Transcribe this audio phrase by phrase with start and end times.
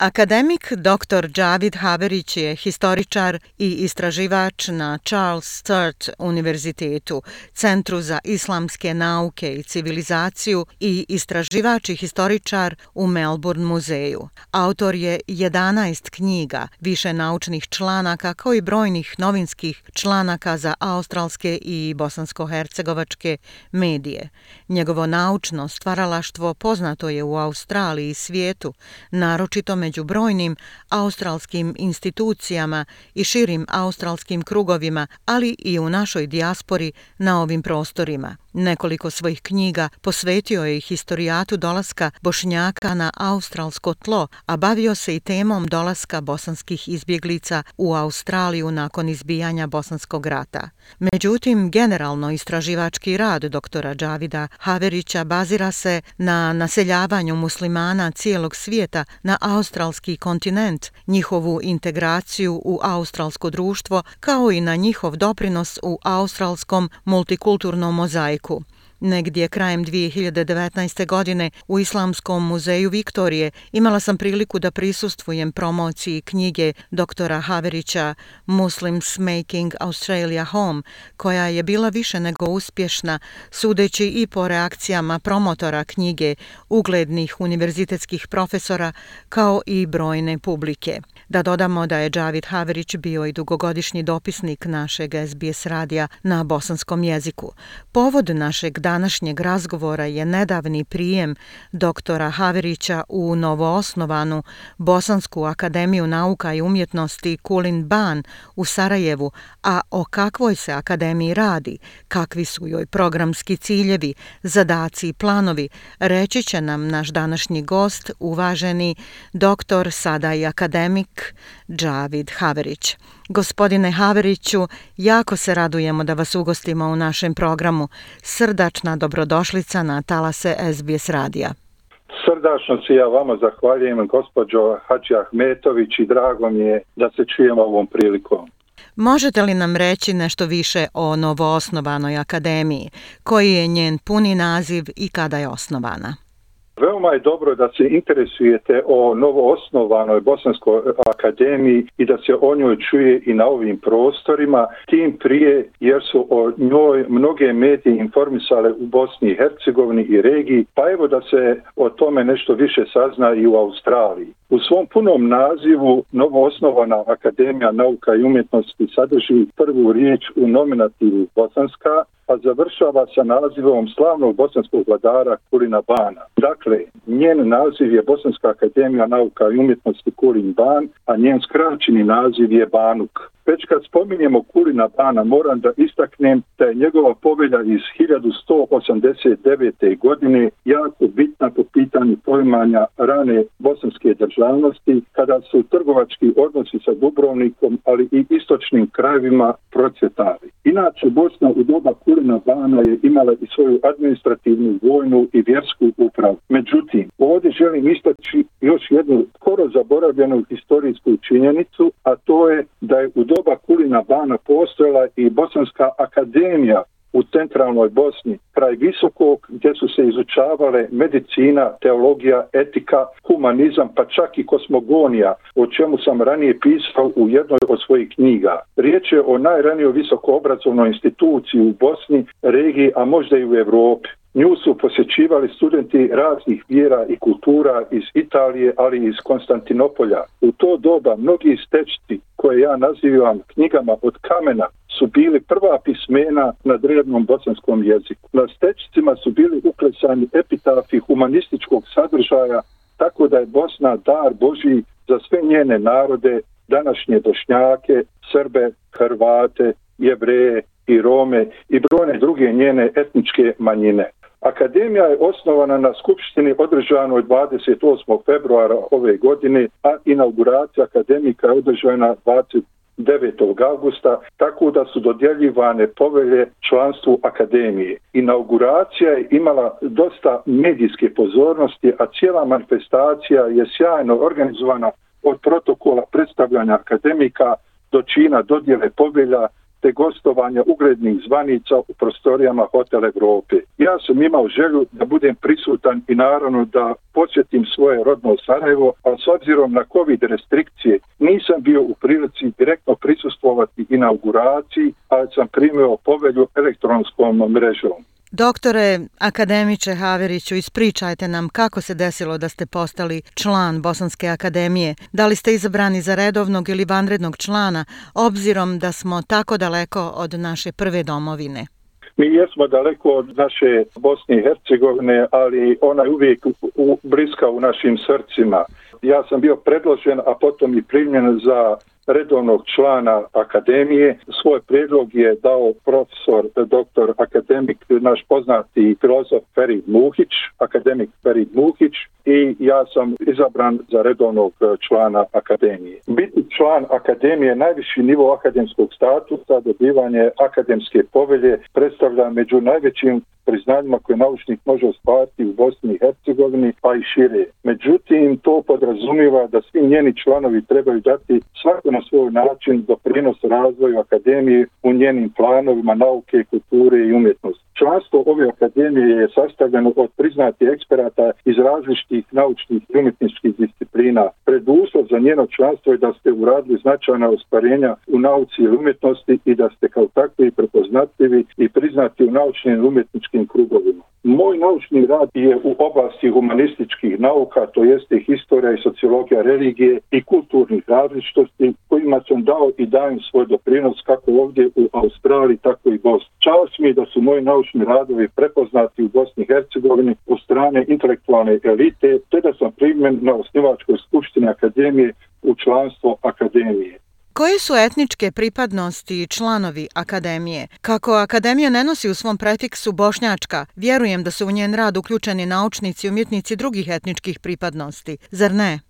[0.00, 1.28] Akademik dr.
[1.28, 7.22] Džavid Haverić je historičar i istraživač na Charles Sturt univerzitetu,
[7.54, 14.28] Centru za islamske nauke i civilizaciju i istraživač i historičar u Melbourne muzeju.
[14.50, 21.94] Autor je 11 knjiga, više naučnih članaka kao i brojnih novinskih članaka za australske i
[21.96, 23.36] bosansko-hercegovačke
[23.72, 24.28] medije.
[24.68, 28.74] Njegovo naučno stvaralaštvo poznato je u Australiji i svijetu,
[29.10, 30.56] naročito među među brojnim
[30.88, 32.84] australskim institucijama
[33.14, 38.36] i širim australskim krugovima, ali i u našoj dijaspori na ovim prostorima.
[38.58, 45.20] Nekoliko svojih knjiga posvetio je historijatu dolaska bošnjaka na australsko tlo, a bavio se i
[45.20, 50.70] temom dolaska bosanskih izbjeglica u Australiju nakon izbijanja bosanskog rata.
[50.98, 59.38] Međutim, generalno istraživački rad doktora Đavida Haverića bazira se na naseljavanju muslimana cijelog svijeta na
[59.40, 67.94] australski kontinent, njihovu integraciju u australsko društvo, kao i na njihov doprinos u australskom multikulturnom
[67.94, 68.64] mozaiku wieku.
[69.00, 71.06] Negdje krajem 2019.
[71.06, 78.14] godine u Islamskom muzeju Viktorije imala sam priliku da prisustvujem promociji knjige doktora Haverića
[78.46, 80.82] Muslims Making Australia Home,
[81.16, 83.18] koja je bila više nego uspješna,
[83.50, 86.34] sudeći i po reakcijama promotora knjige,
[86.68, 88.92] uglednih univerzitetskih profesora,
[89.28, 91.00] kao i brojne publike.
[91.28, 97.04] Da dodamo da je David Haverić bio i dugogodišnji dopisnik našeg SBS radija na bosanskom
[97.04, 97.52] jeziku.
[97.92, 101.34] Povod našeg današnjeg razgovora je nedavni prijem
[101.72, 104.42] doktora Haverića u novoosnovanu
[104.78, 108.22] Bosansku akademiju nauka i umjetnosti Kulin Ban
[108.56, 109.30] u Sarajevu,
[109.62, 116.42] a o kakvoj se akademiji radi, kakvi su joj programski ciljevi, zadaci i planovi, reći
[116.42, 118.94] će nam naš današnji gost, uvaženi
[119.32, 121.34] doktor, sada i akademik
[121.70, 122.96] Džavid Haverić.
[123.28, 124.66] Gospodine Haveriću,
[124.96, 127.88] jako se radujemo da vas ugostimo u našem programu.
[128.22, 131.50] Srdačna dobrodošlica na talase SBS radija.
[132.24, 137.62] Srdačno se ja vama zahvaljujem, gospođo Hadži Ahmetović, i drago mi je da se čujemo
[137.62, 138.50] ovom prilikom.
[138.96, 142.90] Možete li nam reći nešto više o novoosnovanoj akademiji?
[143.22, 146.27] Koji je njen puni naziv i kada je osnovana?
[146.80, 152.76] Veoma je dobro da se interesujete o novoosnovanoj Bosanskoj akademiji i da se o njoj
[152.90, 158.86] čuje i na ovim prostorima, tim prije jer su o njoj mnoge medije informisale u
[158.86, 163.46] Bosni i Hercegovini i regiji, pa evo da se o tome nešto više sazna i
[163.46, 164.28] u Australiji.
[164.50, 172.04] U svom punom nazivu novoosnovana Akademija nauka i umjetnosti sadrži prvu riječ u nominativu Bosanska,
[172.28, 176.22] a završava sa nazivom slavnog bosanskog vladara Kulina Bana.
[176.36, 182.04] Dakle, Dakle, njen naziv je Bosanska akademija nauka i umjetnosti Kulin Ban, a njen skraćeni
[182.04, 183.27] naziv je Banuk.
[183.48, 189.98] Već kad spominjemo Kulina Bana, moram da istaknem da je njegova povelja iz 1189.
[189.98, 197.78] godine jako bitna po pitanju pojmanja rane bosanske državnosti, kada su trgovački odnosi sa Dubrovnikom,
[197.84, 200.50] ali i istočnim krajevima procvetali.
[200.64, 206.36] Inače, Bosna u doba Kulina Bana je imala i svoju administrativnu, vojnu i vjersku upravu.
[206.48, 213.10] Međutim, ovdje želim istaći još jednu skoro zaboravljenu historijsku činjenicu, a to je da je
[213.14, 216.82] u doba Kulina Bana postojala i Bosanska akademija
[217.12, 224.38] u centralnoj Bosni, kraj Visokog, gdje su se izučavale medicina, teologija, etika, humanizam, pa čak
[224.38, 228.60] i kosmogonija, o čemu sam ranije pisao u jednoj od svojih knjiga.
[228.76, 234.08] Riječ je o najranijoj visokoobrazovnoj instituciji u Bosni, regiji, a možda i u Evropi.
[234.34, 240.22] Nju su posjećivali studenti raznih vjera i kultura iz Italije, ali i iz Konstantinopolja.
[240.40, 244.66] U to doba mnogi stečci koje ja nazivam knjigama od kamena
[244.98, 248.28] su bili prva pismena na drevnom bosanskom jeziku.
[248.32, 252.60] Na stečicima su bili uklesani epitafi humanističkog sadržaja,
[252.96, 258.02] tako da je Bosna dar Boži za sve njene narode, današnje Bošnjake,
[258.32, 264.10] Srbe, Hrvate, Jevreje i Rome i brojne druge njene etničke manjine.
[264.40, 268.24] Akademija je osnovana na Skupštini održanoj 28.
[268.26, 272.14] februara ove godine, a inauguracija akademika je održana
[272.98, 273.62] 29.
[273.64, 277.98] augusta, tako da su dodjeljivane povelje članstvu akademije.
[278.12, 284.90] Inauguracija je imala dosta medijske pozornosti, a cijela manifestacija je sjajno organizovana
[285.22, 287.54] od protokola predstavljanja akademika
[287.92, 289.46] do čina dodjele povelja
[289.80, 293.56] te gostovanja uglednih zvanica u prostorijama Hotel Evrope.
[293.78, 299.16] Ja sam imao želju da budem prisutan i naravno da posjetim svoje rodno Sarajevo, a
[299.24, 305.96] s obzirom na COVID restrikcije nisam bio u prilici direktno prisustvovati inauguraciji, ali sam primio
[306.04, 308.04] povelju elektronskom mrežom.
[308.32, 314.94] Doktore, akademiče Haveriću, ispričajte nam kako se desilo da ste postali član Bosanske akademije.
[315.12, 317.84] Da li ste izabrani za redovnog ili vanrednog člana,
[318.14, 321.66] obzirom da smo tako daleko od naše prve domovine?
[322.16, 327.60] Mi jesmo daleko od naše Bosne i Hercegovine, ali ona je uvijek u, bliska u
[327.60, 328.64] našim srcima.
[329.02, 331.76] Ja sam bio predložen, a potom i primljen za
[332.08, 334.18] redovnog člana akademije.
[334.42, 341.92] Svoj predlog je dao profesor, doktor, akademik, naš poznati filozof Ferid Muhić, akademik Ferid Muhić
[342.24, 345.98] i ja sam izabran za redovnog e, člana akademije.
[346.06, 354.16] Biti član akademije najviši nivo akademskog statusa, dobivanje akademske povelje predstavlja među najvećim priznanjima koje
[354.16, 357.44] naučnik može ostvariti u Bosni i Hercegovini, pa i šire.
[357.62, 363.98] Međutim, to podrazumiva da svi njeni članovi trebaju dati svako na svoj način doprinos razvoju
[363.98, 367.67] akademije u njenim planovima nauke, kulture i umjetnosti.
[367.78, 374.24] Članstvo ove akademije je sastavljeno od priznatih eksperata iz različitih naučnih i umjetničkih disciplina.
[374.44, 379.54] Preduslov za njeno članstvo je da ste uradili značajna ostvarenja u nauci i umjetnosti i
[379.54, 384.02] da ste kao takvi prepoznatljivi i priznati u naučnim i umjetničkim krugovima.
[384.22, 390.22] Moj naučni rad je u oblasti humanističkih nauka, to jeste historija i sociologija religije i
[390.22, 395.98] kulturnih različitosti, kojima sam dao i dajem svoj doprinos kako ovdje u Australiji, tako i
[395.98, 396.28] Bosni.
[396.38, 400.84] Čast mi je da su moji naučni radovi prepoznati u Bosni i Hercegovini u strane
[400.88, 405.12] intelektualne elite, te da sam primjen na osnivačkoj skupštini Akademije
[405.42, 406.98] u članstvo Akademije.
[407.32, 410.66] Koje su etničke pripadnosti članovi Akademije?
[410.80, 415.46] Kako Akademija ne nosi u svom prefiksu bošnjačka, vjerujem da su u njen rad uključeni
[415.46, 418.16] naučnici i umjetnici drugih etničkih pripadnosti.
[418.30, 418.80] Zar ne?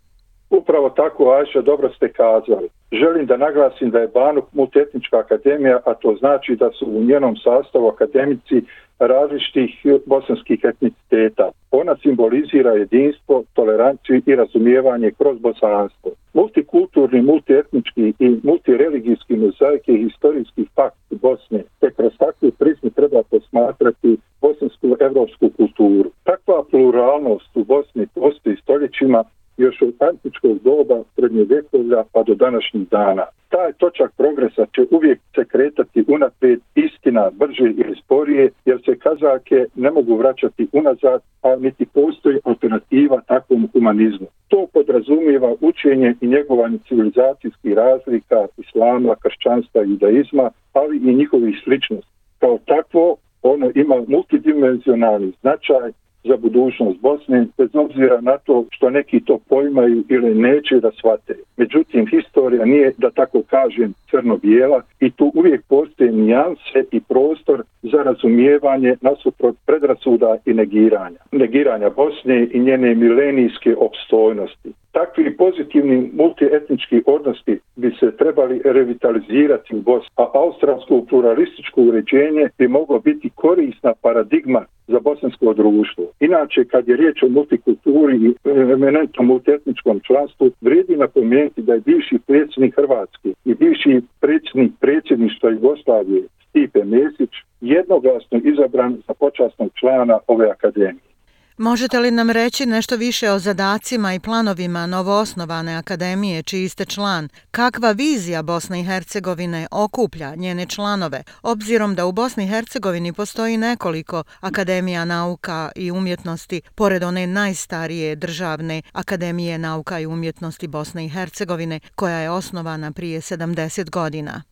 [0.50, 2.68] Upravo tako, Ajša, dobro ste kazali.
[2.92, 7.36] Želim da naglasim da je Banuk multietnička akademija, a to znači da su u njenom
[7.36, 8.62] sastavu akademici
[8.98, 9.70] različitih
[10.06, 11.50] bosanskih etniciteta.
[11.70, 16.10] Ona simbolizira jedinstvo, toleranciju i razumijevanje kroz bosanstvo.
[16.34, 24.16] Multikulturni, multietnički i multireligijski mozaik je historijski fakt Bosne, te kroz takvu prizmu treba posmatrati
[24.40, 26.10] bosansku evropsku kulturu.
[26.24, 29.24] Takva pluralnost u Bosni postoji stoljećima
[29.58, 33.25] još od antičkog doba srednje vjekovlja pa do današnjih dana.
[33.49, 39.66] Taj točak progresa će uvijek se kretati unaprijed istina brže ili sporije jer se kazake
[39.75, 44.26] ne mogu vraćati unazad, a niti postoji alternativa takvom humanizmu.
[44.49, 52.12] To podrazumijeva učenje i njegovanje civilizacijskih razlika islama, kršćanstva i judaizma, ali i njihovih sličnosti.
[52.38, 55.93] Kao takvo, ono ima multidimenzionalni značaj
[56.28, 61.34] za budućnost Bosne, bez obzira na to što neki to pojmaju ili neće da shvate.
[61.56, 68.02] Međutim, historija nije, da tako kažem, crno-bijela i tu uvijek postoje nijanse i prostor za
[68.02, 71.19] razumijevanje nasuprot predrasuda i negiranja.
[71.32, 74.72] Negiranja Bosne i njene milenijske opstojnosti.
[74.93, 82.69] Takvi pozitivni multietnički odnosi bi se trebali revitalizirati u Bosni, a australsko pluralističko uređenje bi
[82.69, 86.04] moglo biti korisna paradigma za bosansko društvo.
[86.21, 92.18] Inače, kad je riječ o multikulturi i eminentnom multietničkom članstvu, vredi napomenuti da je bivši
[92.26, 97.30] predsjednik Hrvatske i bivši predsjednik predsjedništva Jugoslavije Stipe Mesić
[97.61, 101.09] jednoglasno izabran za počasnog člana ove akademije.
[101.58, 107.28] Možete li nam reći nešto više o zadacima i planovima novoosnovane akademije čiji ste član?
[107.50, 113.56] Kakva vizija Bosne i Hercegovine okuplja njene članove, obzirom da u Bosni i Hercegovini postoji
[113.56, 121.08] nekoliko akademija nauka i umjetnosti, pored one najstarije državne Akademije nauka i umjetnosti Bosne i
[121.08, 124.42] Hercegovine, koja je osnovana prije 70 godina?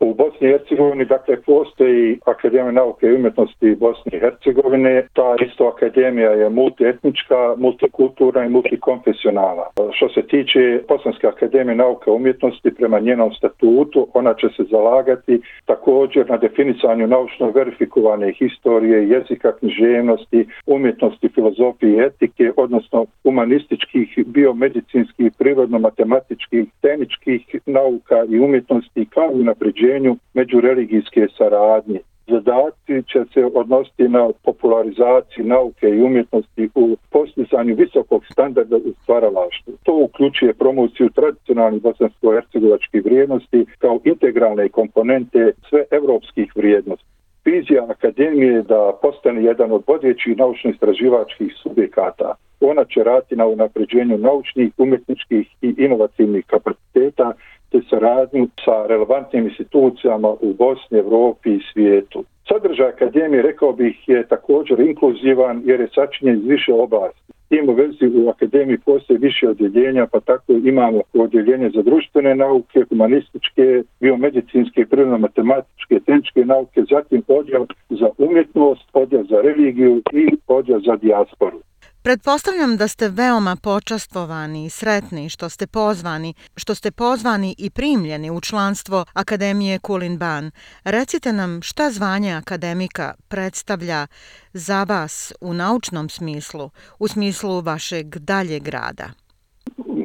[0.00, 5.06] U Bosni i Hercegovini, dakle, postoji Akademija nauke i umjetnosti Bosne i Hercegovine.
[5.12, 9.62] Ta isto akademija je multietnička, multikulturna i multikonfesionalna.
[9.92, 15.40] Što se tiče Bosanske akademije nauke i umjetnosti, prema njenom statutu, ona će se zalagati
[15.64, 25.32] također na definicanju naučno verifikovane historije, jezika, književnosti, umjetnosti, filozofije i etike, odnosno humanističkih, biomedicinskih,
[25.38, 29.44] prirodno-matematičkih, tehničkih nauka i umjetnosti, kao i
[29.86, 32.00] unapređenju međureligijske saradnje.
[32.26, 39.72] Zadaci će se odnositi na popularizaciju nauke i umjetnosti u postizanju visokog standarda u stvaralaštvu.
[39.82, 47.06] To uključuje promociju tradicionalnih bosansko-hercegovačkih vrijednosti kao integralne komponente sve evropskih vrijednosti.
[47.44, 52.34] Vizija Akademije je da postane jedan od vodećih naučno-istraživačkih subjekata.
[52.60, 57.32] Ona će rati na unapređenju naučnih, umjetničkih i inovativnih kapaciteta
[57.70, 62.24] te saradnju sa relevantnim institucijama u Bosni, Evropi i svijetu.
[62.48, 67.32] Sadržaj Akademije, rekao bih, je također inkluzivan jer je sačinjen iz više oblasti.
[67.48, 72.84] Tim u vezi u Akademiji postoje više odjeljenja, pa tako imamo odjeljenje za društvene nauke,
[72.88, 80.96] humanističke, biomedicinske, prirodno-matematičke, tehničke nauke, zatim odjel za umjetnost, odjel za religiju i odjel za
[80.96, 81.58] dijasporu.
[82.06, 88.30] Pretpostavljam da ste veoma počastvovani i sretni što ste pozvani, što ste pozvani i primljeni
[88.30, 90.50] u članstvo Akademije Kulin Ban.
[90.84, 94.06] Recite nam šta zvanje akademika predstavlja
[94.52, 99.08] za vas u naučnom smislu, u smislu vašeg daljeg rada.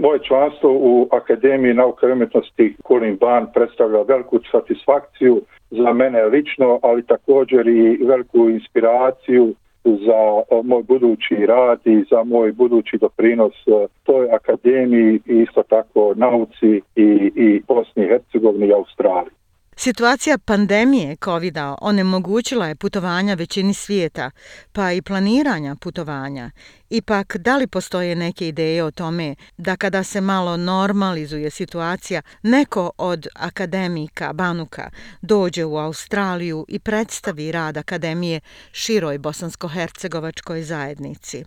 [0.03, 5.41] Moje članstvo u Akademiji nauke i umjetnosti Kulin Ban predstavlja veliku satisfakciju
[5.71, 10.21] za mene lično, ali također i veliku inspiraciju za
[10.51, 16.13] eh, moj budući rad i za moj budući doprinos eh, toj akademiji i isto tako
[16.15, 19.40] nauci i, i Bosni i Hercegovini i Australiji.
[19.83, 24.31] Situacija pandemije covid onemogućila je putovanja većini svijeta,
[24.73, 26.51] pa i planiranja putovanja.
[26.89, 32.91] Ipak, da li postoje neke ideje o tome da kada se malo normalizuje situacija, neko
[32.97, 34.89] od akademika Banuka
[35.21, 38.39] dođe u Australiju i predstavi rad akademije
[38.71, 41.43] široj bosansko-hercegovačkoj zajednici?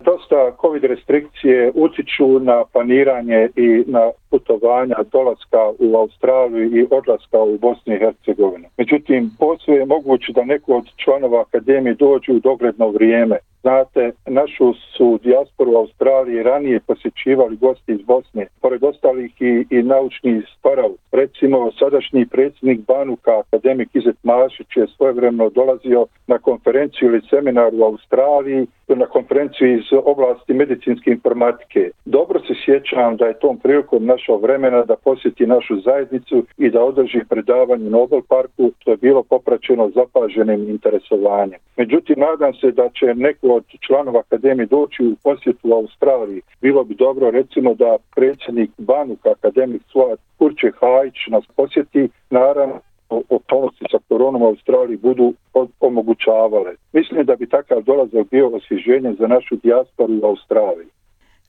[0.00, 7.58] Dosta COVID restrikcije utiču na planiranje i na putovanja dolaska u Australiju i odlaska u
[7.58, 8.68] Bosni i Hercegovini.
[8.78, 13.38] Međutim, posve je moguće da neko od članova akademije dođu u dogledno vrijeme.
[13.62, 19.82] Znate, našu su dijasporu u Australiji ranije posjećivali gosti iz Bosne, pored ostalih i, i
[19.82, 20.90] naučni sparav.
[21.12, 27.84] Recimo, sadašnji predsjednik Banuka, akademik Izet Mašić, je svojevremeno dolazio na konferenciju ili seminar u
[27.84, 31.90] Australiji, na konferenciju iz oblasti medicinske informatike.
[32.04, 36.82] Dobro se sjećam da je tom prilikom našao vremena da posjeti našu zajednicu i da
[36.82, 41.60] održi predavanje u Nobel parku, što je bilo popraćeno zapaženim interesovanjem.
[41.76, 46.40] Međutim, nadam se da će neko od članova akademije doći u posjetu u Australiji.
[46.60, 53.84] Bilo bi dobro recimo da predsjednik Banuka, akademik Suat Kurče Hajić nas posjeti, naravno okolnosti
[53.90, 55.32] sa koronom u Australiji budu
[55.80, 56.72] omogućavale.
[56.92, 60.88] Mislim da bi takav dolazak bio osvježenje za našu dijasporu u Australiji.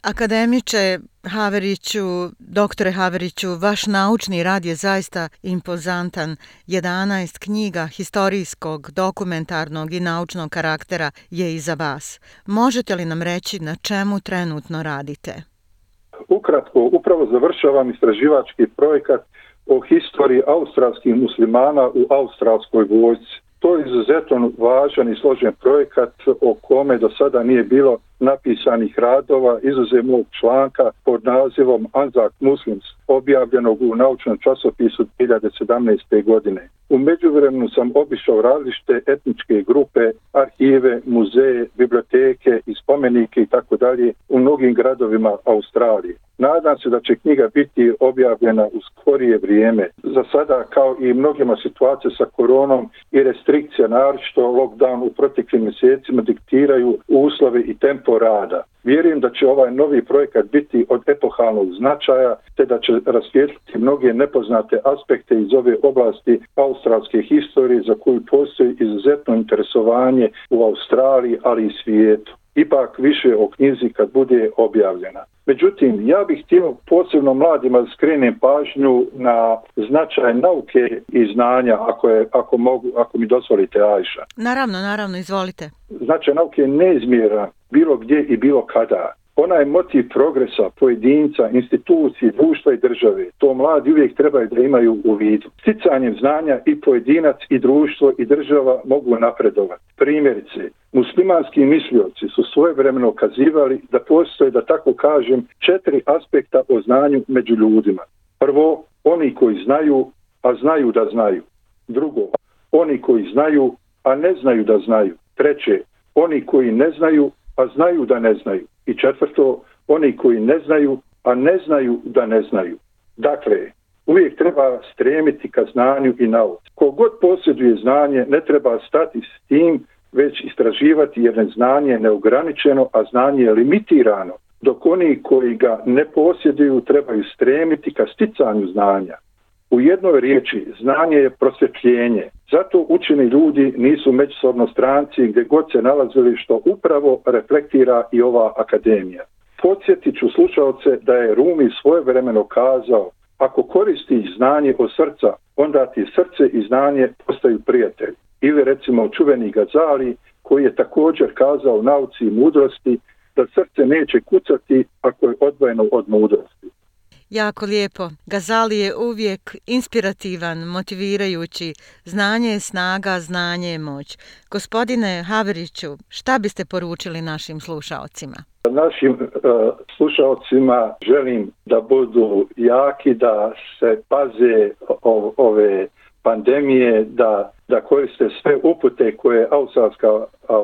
[0.03, 0.99] Akademiče
[1.35, 2.07] Haveriću,
[2.39, 6.35] doktore Haveriću, vaš naučni rad je zaista impozantan.
[6.67, 12.19] 11 knjiga historijskog, dokumentarnog i naučnog karaktera je iza vas.
[12.47, 15.33] Možete li nam reći na čemu trenutno radite?
[16.29, 19.21] Ukratko, upravo završavam istraživački projekat
[19.65, 23.35] o historiji australskih muslimana u australskoj vojci.
[23.59, 29.59] To je izuzetno važan i složen projekat o kome do sada nije bilo napisanih radova
[29.63, 36.23] izuzev mog članka pod nazivom Anzak Muslims, objavljenog u naučnom časopisu 2017.
[36.23, 36.69] godine.
[36.89, 44.13] U međuvremenu sam obišao različite etničke grupe, arhive, muzeje, biblioteke i spomenike i tako dalje
[44.29, 46.15] u mnogim gradovima Australije.
[46.37, 49.89] Nadam se da će knjiga biti objavljena u skorije vrijeme.
[50.03, 56.21] Za sada, kao i mnogima situacije sa koronom i restrikcija, naročito lockdown u proteklim mjesecima
[56.21, 58.63] diktiraju uslove i tempo rada.
[58.83, 64.13] Vjerujem da će ovaj novi projekat biti od epohalnog značaja, te da će rasvijetliti mnoge
[64.13, 71.65] nepoznate aspekte iz ove oblasti australske historije za koju postoji izuzetno interesovanje u Australiji, ali
[71.65, 72.31] i svijetu.
[72.61, 75.23] Ipak više o knjizi kad bude objavljena.
[75.45, 82.27] Međutim, ja bih htio posebno mladima skrenem pažnju na značaj nauke i znanja, ako, je,
[82.31, 84.23] ako, mogu, ako mi dozvolite, Ajša.
[84.37, 85.69] Naravno, naravno, izvolite.
[85.89, 89.13] Značaj nauke je neizmjeran bilo gdje i bilo kada.
[89.43, 93.25] Ona je motiv progresa pojedinca, institucije, društva i države.
[93.37, 95.49] To mladi uvijek trebaju da imaju u vidu.
[95.61, 99.83] Sticanjem znanja i pojedinac i društvo i država mogu napredovati.
[99.97, 100.61] Primjerice,
[100.93, 107.23] muslimanski mislioci su svoje vremeno okazivali da postoje, da tako kažem, četiri aspekta o znanju
[107.27, 108.01] među ljudima.
[108.39, 111.43] Prvo, oni koji znaju, a znaju da znaju.
[111.87, 112.21] Drugo,
[112.71, 115.13] oni koji znaju, a ne znaju da znaju.
[115.35, 115.81] Treće,
[116.15, 118.65] oni koji ne znaju, a znaju da ne znaju.
[118.89, 122.77] I četvrto, oni koji ne znaju, a ne znaju da ne znaju.
[123.17, 123.71] Dakle,
[124.05, 126.69] uvijek treba stremiti ka znanju i nauci.
[126.75, 133.03] Kogod posjeduje znanje, ne treba stati s tim, već istraživati jer znanje je neograničeno, a
[133.03, 139.15] znanje je limitirano, dok oni koji ga ne posjeduju trebaju stremiti ka sticanju znanja.
[139.71, 142.29] U jednoj riječi, znanje je prosvjetljenje.
[142.51, 148.53] Zato učeni ljudi nisu međusobno stranci gdje god se nalazili što upravo reflektira i ova
[148.57, 149.23] akademija.
[149.61, 156.05] Podsjetit ću slušalce da je Rumi svojevremeno kazao ako koristiš znanje od srca, onda ti
[156.15, 158.15] srce i znanje postaju prijatelji.
[158.41, 162.99] Ili recimo čuveni Gazali koji je također kazao nauci i mudrosti
[163.35, 166.58] da srce neće kucati ako je odvojeno od mudrosti.
[167.29, 168.09] Jako lijepo.
[168.25, 171.73] Gazali je uvijek inspirativan, motivirajući.
[172.05, 174.17] Znanje je snaga, znanje je moć.
[174.51, 178.35] Gospodine Haveriću, šta biste poručili našim slušaocima?
[178.69, 184.69] Našim e, uh, slušaocima želim da budu jaki, da se paze
[185.37, 185.87] ove
[186.23, 190.07] pandemije, da da koriste sve upute koje australska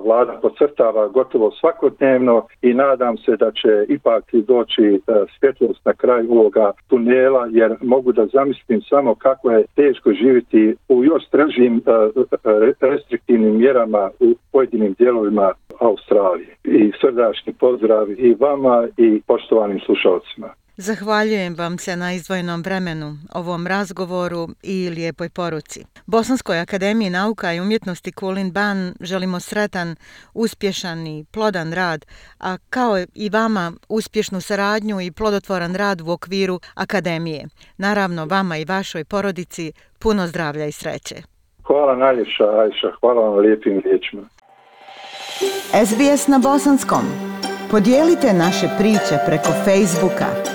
[0.03, 4.99] vlada pocrtava gotovo svakodnevno i nadam se da će ipak i doći e,
[5.39, 11.03] svjetlost na kraj ovoga tunela jer mogu da zamislim samo kako je teško živjeti u
[11.03, 11.81] još stražim e,
[12.81, 16.55] restriktivnim mjerama u pojedinim dijelovima Australije.
[16.63, 20.47] I srdačni pozdrav i vama i poštovanim slušalcima.
[20.77, 25.85] Zahvaljujem vam se na izdvojenom vremenu, ovom razgovoru i lijepoj poruci.
[26.05, 29.95] Bosanskoj akademiji nauka i umjetnosti Kulin Ban želimo sretan,
[30.33, 32.05] uspješan i plodan rad,
[32.39, 37.45] a kao i vama uspješnu saradnju i plodotvoran rad u okviru akademije.
[37.77, 41.15] Naravno, vama i vašoj porodici puno zdravlja i sreće.
[41.63, 42.91] Hvala najljepša, Ajša.
[42.99, 44.23] Hvala vam lijepim riječima.
[45.85, 47.05] SBS na bosanskom.
[47.71, 50.54] Podijelite naše priče preko Facebooka.